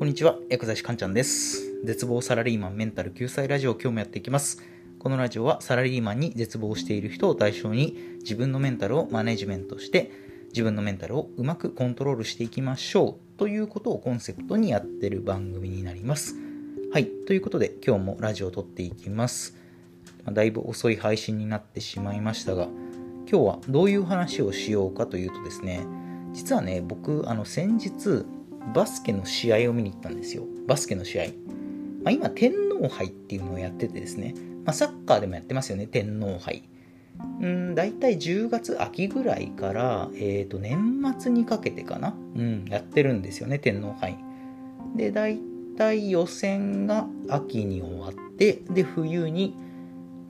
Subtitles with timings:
[0.00, 1.84] こんにちは、薬剤師かんちゃんです。
[1.84, 4.62] 絶望サラリーマンメンタル救済ラジオ今日もやっていきます。
[4.98, 10.10] このラジオはサラリーマンに絶望している人を対象に自分のメンタルをマネジメントして
[10.54, 16.34] 自分のメンタルをうまくコントロールしていきましょうということをコンセプトにやってる番組になります。
[16.94, 19.54] はい、ということで今日もラジオを撮っていきます。
[20.32, 22.68] だいぶ遅い配信になってしまいましたが
[23.30, 25.84] 今日はどういう話をしようかというとですね
[26.32, 28.24] 実はね僕あの先日
[28.74, 30.44] バスケの試合を見に行ったんですよ。
[30.66, 31.24] バスケの試合、
[32.04, 35.86] まあ、今天皇杯っていうのをやっててですね、まあ、サッカーでもやってますよね。
[35.86, 36.62] 天皇杯。
[37.40, 44.16] うん大体10月秋ぐらいから、えー、と年末にかけてかな、うん、やってるんですよね天皇杯。
[44.96, 45.38] で大
[45.76, 49.54] 体予選が秋に終わってで冬に、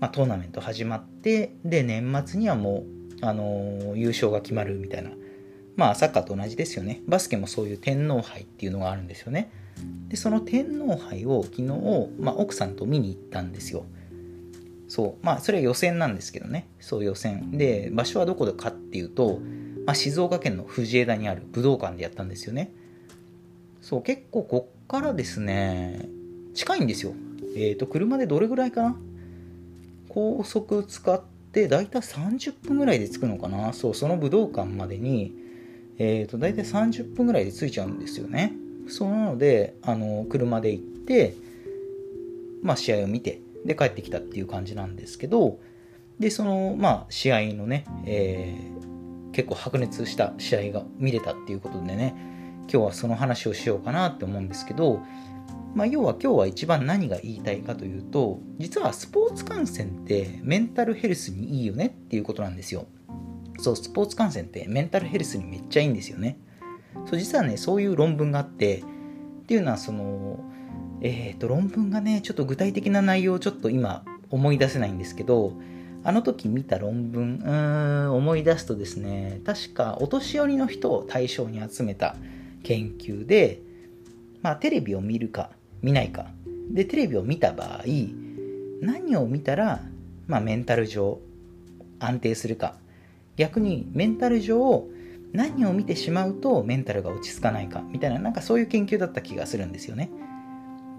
[0.01, 2.85] まあ、トーナメント始まってで年末にはも
[3.23, 5.11] う、あのー優勝が決まるみたいな。
[5.77, 7.03] まあサッカーと同じですよね。
[7.07, 9.51] バスケもそういう天皇杯っていうのがあるんですよね。
[10.09, 11.65] で、その天皇杯を昨日、
[12.19, 13.85] まあ、奥さんと見に行ったんですよ。
[14.89, 15.25] そう。
[15.25, 16.67] まあそれは予選なんですけどね。
[16.81, 17.57] そう予選。
[17.57, 19.41] で、場所はどこでかっていうと、
[19.87, 22.73] まあ、静岡県の藤枝にある武道館でやったんですよね。
[23.81, 26.09] そう、結構こっからですね、
[26.55, 27.15] 近いんですよ。
[27.57, 28.97] えっ、と、車でどれぐらいかな？
[30.09, 35.35] 高速使って大体30分ぐらいで着くのかなそう、その武道館までに、
[36.01, 38.55] えー、と大体30分ぐらいで着いちゃうんですよね。
[38.89, 41.37] そうなのであの車で行って、
[42.63, 45.61] まあ、試合を見てで帰ってきたっていう感じなんですけど
[46.19, 48.81] でその、まあ、試合のね、えー
[49.33, 52.15] 結構白熱した試合が見れたっていうことでね
[52.63, 55.01] 今日はその話をしようかなって思うんですけど、
[55.75, 62.87] まあ、要は今日は一番何が言いたいかというと実はスポーツ観戦ってメンタルヘルスにいいよねっていうことなんですよ。
[63.61, 66.39] そう、スポーツ観戦ってメンタルヘルスにめっちゃいいんですよね。
[67.07, 68.83] そう、実はね、そういう論文があって、っ
[69.47, 70.41] ていうのはその、
[71.03, 75.55] えっ、と、論文がね、ちょっと具体的な内容をちょっと今思い出せないんですけど、
[76.03, 82.17] あの時見た論文、うん、思い出すとですね、確かお年寄りの人を対象に集めた
[82.63, 83.61] 研究で、
[84.43, 85.51] まあ、テレビを見るか、
[85.83, 86.27] 見ないか。
[86.71, 87.83] で、テレビを見た場合、
[88.81, 89.83] 何を見たら、
[90.27, 91.21] まあ、メンタル上
[91.99, 92.77] 安定するか。
[93.41, 94.87] 逆にメンタル上
[95.33, 100.11] 何を見てしまうとメンタルが落ち着かないかみたいななんかそういう研究だった気がするんですよね。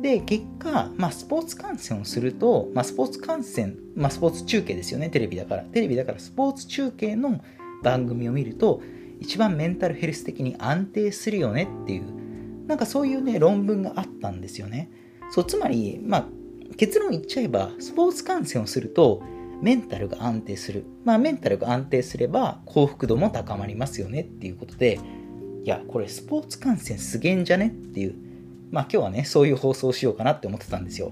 [0.01, 7.39] で結果、まあ、スポーツ観戦をすると、まあ、スポーツ観戦、まあ、スポーツ中継ですよねテレビだからテレビだからスポーツ中継の
[7.83, 8.81] 番組を見ると
[9.19, 14.89] 一番メンタルヘルス的に安定するよねっていうなんかそういうね論文があったんですよね。
[15.29, 16.25] そうつまり、まあ、
[16.77, 19.21] 結論言っちゃえばスポーツ観戦をすると
[19.61, 20.85] メンタルが安定する。
[21.05, 24.99] まあメンタルが安定すれば幸福度も高まりますよねっていうことで、
[25.63, 27.67] いや、これスポーツ観戦すげえんじゃね？
[27.67, 28.15] っていう、
[28.71, 31.11] まあ今日はね、そういう放送をしようかなって思ってたんですよ。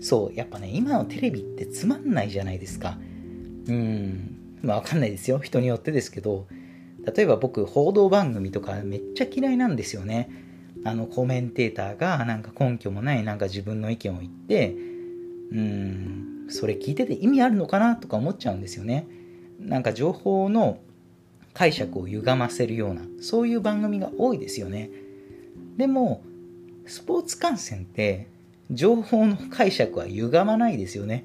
[0.00, 2.98] そう、やっぱね、今のテレビってつまんないじゃないですか。
[3.66, 5.40] うん、まあわかんないですよ。
[5.40, 6.46] 人によってですけど、
[7.16, 10.30] 例えば僕、報道番組とかめっちゃ嫌いなんですよね。
[10.84, 14.76] あのコメンテーターがなんか根拠もないなんか自分の意見を言って、
[15.52, 19.06] うん、それ聞いてて意味あるのかなとか思っちゃうんですよね。
[19.60, 20.78] なんか情報の
[21.54, 24.90] 解釈を歪ませるようなそういう番組が多いですよね。
[25.76, 26.22] でも
[26.86, 28.26] スポーツ観戦って
[28.70, 31.24] 情報の解釈は歪まないですよね。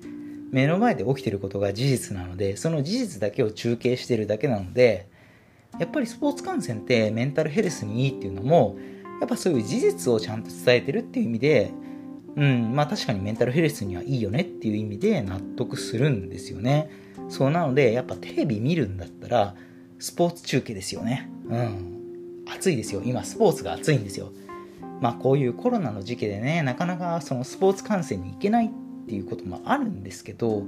[0.51, 5.09] 目の前で起きてることが事実なのでその事実だけを中継してるだけなので
[5.79, 8.77] やっぱりスポーツ観戦ってメンタルヘルスにいいっていうのも
[9.19, 11.71] やっぱそういう事実をちゃんと伝えてるっていう意味で
[12.37, 16.89] うん、まあ確かにメンタルヘルスにはいいよねっていう意味で納得するんですよね。
[17.29, 19.55] そうなので、やっぱテレビ見るんだったら、
[19.97, 21.29] スポーツ中継ですよね。
[21.49, 22.43] うん。
[22.47, 23.01] 暑いですよ。
[23.03, 24.31] 今、スポーツが暑いんですよ。
[25.01, 28.69] まあこういうコロナの時期でね、なかなかそのスポーツ観戦に行けないっ
[29.07, 30.63] ていうこともあるんですけど、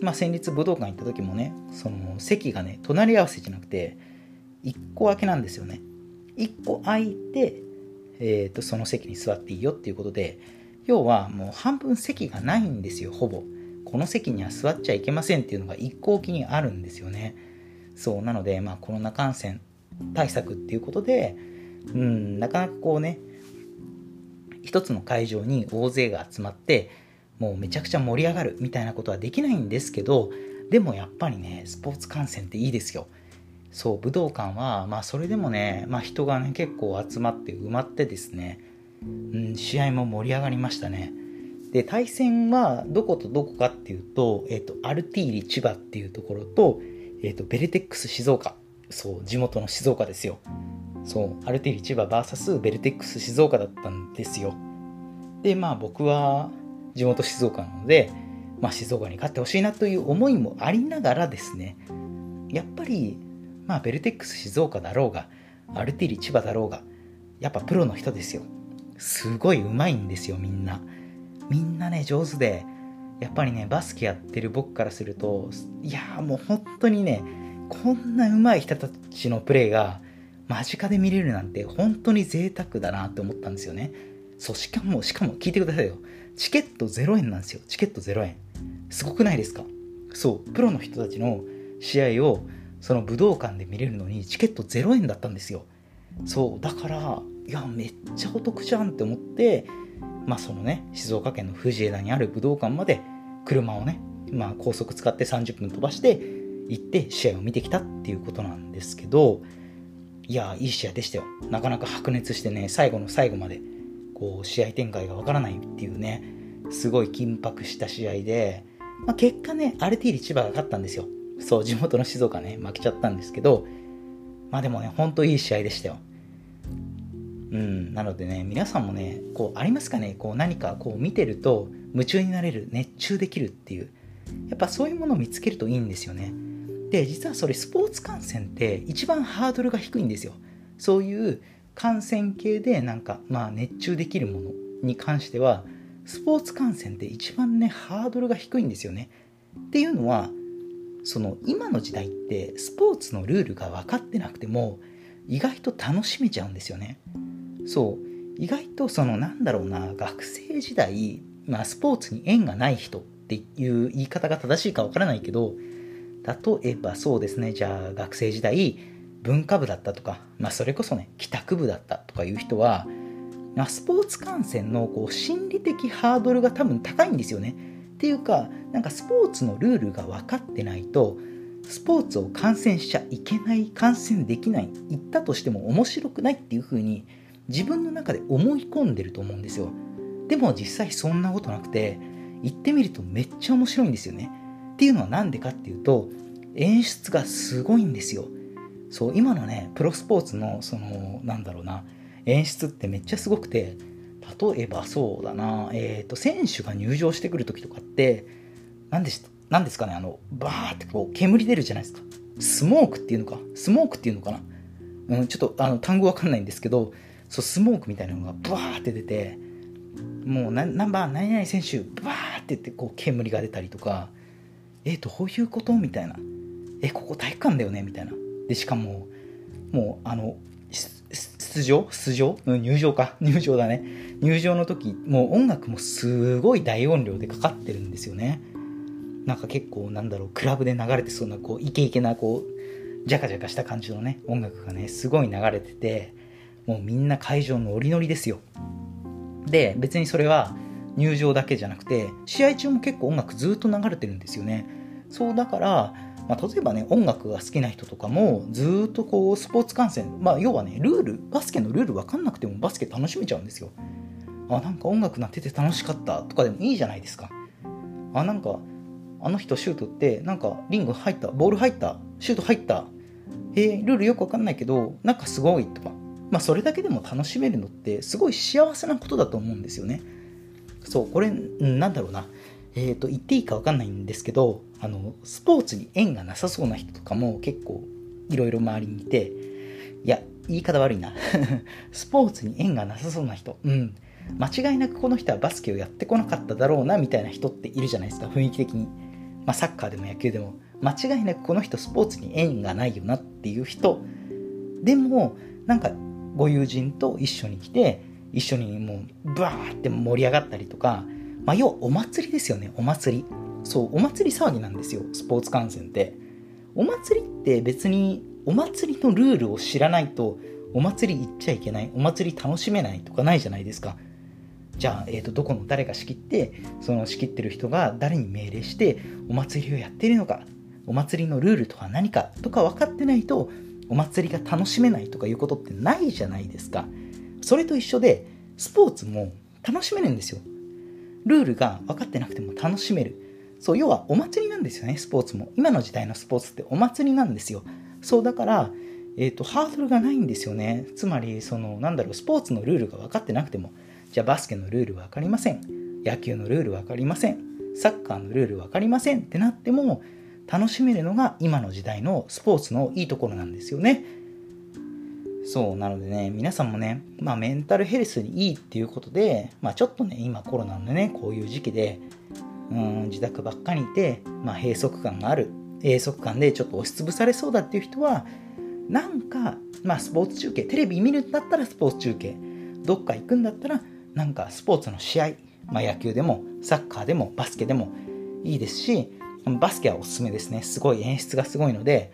[0.00, 3.96] まあ先日武道館行った時もね、その席がね、隣り合わせじゃなくて、
[4.64, 5.80] 1個空けなんですよね。
[6.36, 7.62] 1個空いて、
[8.18, 10.38] えっ、と、その席に座っていいよっていうことで、
[10.90, 13.44] 要はもう半分席がないんですよほぼ。
[13.84, 17.36] この席には座っちゃいけませんっていうのが一向きにあるんですよね。
[17.94, 19.60] そうなのでまあコロナ感染
[20.14, 21.36] 対策っていうことで
[21.94, 23.20] うんなかなかこうね
[24.64, 26.90] 一つの会場に大勢が集まって
[27.38, 30.32] もうめちゃくちゃ盛り上がるみたいなことはできないんですけど
[30.72, 33.06] でもやっぱりねスポーツ観戦っていいですよ。
[33.70, 38.69] そう武道館はまあそれでもね、まあ、人がね結構集まって埋まってですね
[39.02, 41.12] うん、試合も盛り上がりましたね。
[41.72, 46.80] で、対戦はどことどこかっていうと、えっ、と、アルティーリ千葉っていうところと、
[47.22, 48.56] えっ、と、ベルテックス静岡。
[48.88, 50.38] そう、地元の静岡ですよ。
[51.04, 54.54] そうアルティーリ千葉 VS ベルテックス静岡だったんですよ
[55.42, 56.50] でまあ僕は
[56.94, 58.10] 地元静岡なので、
[58.60, 61.76] まあ、静岡に勝ってほしいなという思いもありながらですね
[62.50, 63.16] やっぱり、
[63.66, 65.28] まあ、ベルテックス静岡だろうが
[65.74, 66.82] アルティーリ千葉だろうが
[67.38, 68.42] やっぱプロの人ですよ
[69.00, 70.80] すごい上手いんですよみんな。
[71.48, 72.64] みんなね上手で
[73.18, 75.50] やっぱりねバスケやってる僕からすると
[75.82, 77.22] いやもう本当にね
[77.68, 80.00] こんな上手い人たちのプレーが
[80.48, 83.92] 間近で見れるなんて本当に贅沢だなって思ったんですよね。
[84.38, 85.96] そうしかもしかも聞いてくださいよ。
[86.36, 87.60] チケット0円なんですよ。
[87.68, 88.36] チケット0円。
[88.88, 89.64] すごくないですか？
[90.12, 91.40] そうプロの人たちの
[91.80, 92.46] 試合を
[92.80, 95.64] その武道館で見れるのにチケット0円だったんですよ。
[96.24, 99.66] そうだからいやめっちゃお得じゃんって思って
[100.26, 103.00] まあそのね静岡県の藤枝にある武道館まで
[103.44, 104.00] 車をね
[104.32, 106.20] まあ高速使って30分飛ばして
[106.68, 109.42] 行って試合を見てきたっていうことなんですけど
[110.28, 111.24] いやいい試合でしたよ。
[111.50, 113.60] なかなか白熱してね最後の最後まで
[114.14, 116.22] こう試合展開がわからないっていうね
[116.70, 118.64] すごい緊迫した試合で、
[119.06, 121.06] まあ、結果ねアルティーリ千葉が勝ったんですよ。
[121.40, 123.66] そう地元の静岡ね負けちゃったんですけど
[124.50, 125.96] まあでもねほんといい試合でしたよ。
[127.52, 133.90] うん、なのでね、皆さんもね、こう、ありますかね、こう、何かこう見てると夢中になれる、熱中できるっていう、
[134.48, 136.32] やっぱそういうものを見つけるといいんですよね。
[136.90, 140.32] で、実はそれ、スポーツ観戦って一番ハードルが低いんですよ。
[140.78, 141.40] そういう
[141.74, 144.50] 観戦系で、なんか、まあ、熱中できるもの
[144.82, 145.64] に関しては、
[146.06, 149.08] スポーツ観戦って一番ね、ハードルが低いんですよね。
[149.58, 150.30] っていうのは、
[151.04, 154.78] その今の時代ってスポーツのルールが分かってなくても
[155.28, 156.98] 意外と楽しめちゃうんですよね。
[157.70, 158.10] そう。
[158.40, 165.54] 意外とそのなんだろうな学生時代、まあ、スポーツに縁がない人っていう言い方が正しいかわからないけど
[166.62, 168.78] 例えばそうですねじゃあ学生時代
[169.22, 172.86] 文化部だったとか、まあ、それこそね帰宅部だったとかいう人は、
[173.54, 177.54] まあ、スポーツ観戦のこう心理的ハードルが多分高いんですよね。
[177.94, 181.18] っていうかなんかスポーツのルールが分かってないと
[181.68, 187.04] スポーツを観戦しちゃいけない観戦できない行ったとしても面白くないっていう風に
[187.50, 189.70] 自分の中で思い込んでると思うんですよ。
[190.28, 191.98] でも実際そんなことなくて
[192.42, 194.30] 行ってみるとめっちゃ面白いんですよね。
[194.74, 196.08] っていうのは何でかっていうと
[196.54, 198.26] 演出がすごいんですよ。
[198.88, 201.84] そう今のねプロスポーツのそのなんだろうな
[202.24, 203.76] 演出ってめっちゃすごくて
[204.54, 208.24] 例えばそうだなえっ、ー、と選手が入場してくる時とかって
[208.90, 209.10] 何で
[209.48, 212.00] 何ですかねあのバーってこう煙出るじゃないですか。
[212.38, 214.40] スモークっていうのかスモークっていうのかな。
[215.08, 216.92] うん、ちょっとあの単語わかんないんですけど
[217.30, 219.38] そうスモークみたいなのがブワーって出て
[220.26, 224.10] もう何番何々選手ブワーって言ってこう煙が出たりとか
[224.84, 225.72] えどういうこと？
[225.74, 226.16] みたいな。
[226.82, 227.82] えここ体育館だよね？
[227.82, 228.12] みたいな。
[228.48, 229.06] でしかも
[229.72, 230.36] もうあの
[230.70, 231.86] 出場？
[231.90, 233.16] 出場、うん、入場か。
[233.20, 233.84] 入場だね。
[234.20, 238.40] 入場の時もう音楽もすごい大音量でかかってるんですよね。
[239.26, 246.14] なんか結構なんだろうクラブで流れてそうなこうイケイケなこうジャカジャカした感じのね音楽がねすごい流れてて
[246.70, 248.38] もうみんな会場ノリノリですよ。
[249.46, 250.54] で、別にそれは
[250.96, 254.66] 入場だけじゃなくて、試合中も結構音楽ずっと流れてるんですよね。
[255.08, 255.94] そうだから、
[256.28, 263.70] まあ、例えばね、音楽が好きな人とかも、ずっとこう、スポーツ観戦、まあ、要はね、ルール、バスケのルール分かんなくてもバスケ楽しめちゃうんですよ。
[264.48, 267.30] あ、なんか音楽鳴ってて楽しかったとかでもいいじゃないですか。
[268.14, 268.60] あ、なんか、
[269.20, 272.84] あの人シュートって、なんかリング入った、ボール入った、シュート入った、
[273.56, 275.90] えー、ルールよくわかんないけど、なんかすごいとか、
[276.30, 280.00] まあ、それだけでも楽しめるのってすごい幸せなことだと思うんですよね。
[280.84, 282.26] そう、これ、なんだろうな。
[282.74, 287.84] えっ、ー、と、言っていいかわかんないんですけど、あの、スポーツに縁がなさそうな人とかも結構
[288.28, 289.32] いろいろ周りにいて、
[290.04, 291.12] いや、言い方悪いな。
[291.92, 293.58] スポーツに縁がなさそうな人。
[293.64, 293.94] うん。
[294.38, 298.86] 間違いなくこの人はバスケをやってこなかっただろうな、みたいな人っているじゃないですか、雰囲気的に。
[299.44, 300.54] まあ、サッカーでも野球でも。
[300.82, 304.00] 間違いなくこの人スポーツに縁がないよなっていう人。
[304.82, 305.92] でも、なんか
[306.36, 311.04] ご友人と一緒に来て一緒にもうブワーって盛り上がったりとか、
[311.44, 313.24] まあ、要はお祭りですよねお祭り。
[313.62, 316.14] そうお祭り騒ぎなんですよスポーツ観戦って。
[316.74, 320.38] お祭りって別にお祭りのルールを知らないと
[320.72, 323.96] お祭り行っちゃいけないお祭り楽しめないとかないじゃないですか。
[324.78, 330.40] じゃあ、えーと、どこの誰が仕切ってその仕切ってる人が誰に命令してお祭りをやってるのか
[330.86, 333.50] お祭りのルールとは何かとか分かってないと
[333.90, 336.86] お祭りが楽しめないとかいうことってないじゃないですか。
[337.42, 339.32] それと一緒で、スポーツも
[339.62, 340.40] 楽しめるんですよ。
[341.26, 343.16] ルールが分かってなくても楽しめる。
[343.60, 345.50] そう、要はお祭りなんですよね、スポーツも。
[345.56, 347.62] 今の時代のスポーツってお祭りなんですよ。
[348.00, 348.70] そう、だから、
[349.16, 353.72] えーと、ハードルがないんですよねつまりそのなんだろうスポーツのルールが分かってなくても
[354.12, 355.60] じゃあバスケのルール分かりません
[356.04, 357.38] 野球のルール分かりません
[357.76, 360.02] サッカーのルール分かりませんってなっても
[360.50, 364.04] 楽しめるのが今の時代のスポーツのいいところなんですよね。
[365.44, 371.98] そうなのでね皆さんもね、まあ、メンタルヘルスにいいっていうことで、まあ、ちょっとね今コロナのねこういう時期で
[372.70, 375.50] うん自宅ばっかりいて、まあ、閉塞感がある
[375.82, 378.26] 閉塞感でちょっと押しつぶされそうだっていう人は
[378.88, 382.36] なんか、まあ、スポーツ中継テレビ見るんだったらスポーツ中継
[382.84, 383.80] どっか行くんだったら
[384.14, 385.30] なんかスポーツの試合、
[385.66, 387.92] まあ、野球でもサッカーでもバスケでも
[388.44, 389.10] いいですし
[389.46, 390.62] バスケはおすすめですね。
[390.62, 392.12] すごい演出がすごいので、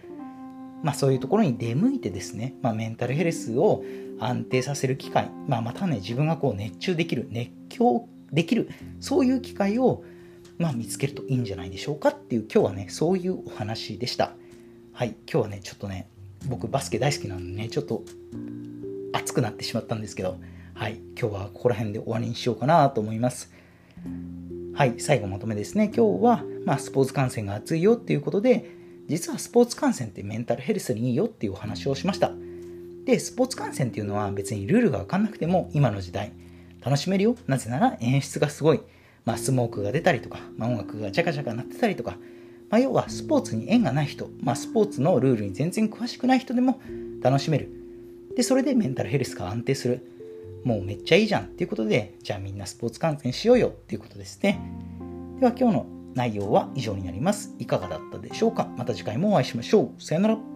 [0.83, 3.83] まあ、そういうところに出向いてですね、まあ、メンタルヘルスを
[4.19, 8.69] 安定させる機会、まあ、またね自分がこう熱中できる熱狂できる
[9.01, 10.05] そういう機会を
[10.59, 14.33] まあ、見つけるといいんじゃないでしょうかっていう今日はねそういうお話でした。
[14.93, 16.09] はい今日はねちょっとね
[16.47, 18.03] 僕バスケ大好きなんでねちょっと
[19.13, 20.39] 熱くなってしまったんですけど
[20.73, 23.53] はい今日はここら辺で終わりにしようかなと思います。
[24.77, 25.87] はい最後まとめですね。
[25.87, 28.71] 今日は、まあ、スポーツ観戦が熱いよっていうことで
[29.09, 32.31] 実はスポーツ観戦ってメンタルヘルスにいいよっていうお話をしました。
[33.07, 36.35] でスポーツ観戦っていうのは別にルールが分かんなくても今の時代
[36.85, 37.37] 楽しめるよ。
[37.47, 38.81] なぜなら演出がすごい。
[39.25, 42.19] まあ、スモークが出たりとか、まあ、音楽がジャカジャカ鳴ってたりとか、
[42.69, 46.83] まあ、要はスポーツに縁がない人、まあ、スポーツのルールに全然詳しくない人でも
[47.23, 47.71] 楽しめる。
[48.37, 50.16] で、それでメンタルヘルスが安定する。
[50.67, 54.61] もうめっちゃいいじゃんっていうことで、じゃあみんなスポーツ観戦しようよっていうことですね。
[55.39, 57.55] では今日の内容は以上になります。
[57.61, 58.69] いかがだったでしょうか？
[58.77, 60.03] また次回もお会いしましょう。
[60.03, 60.56] さよなら。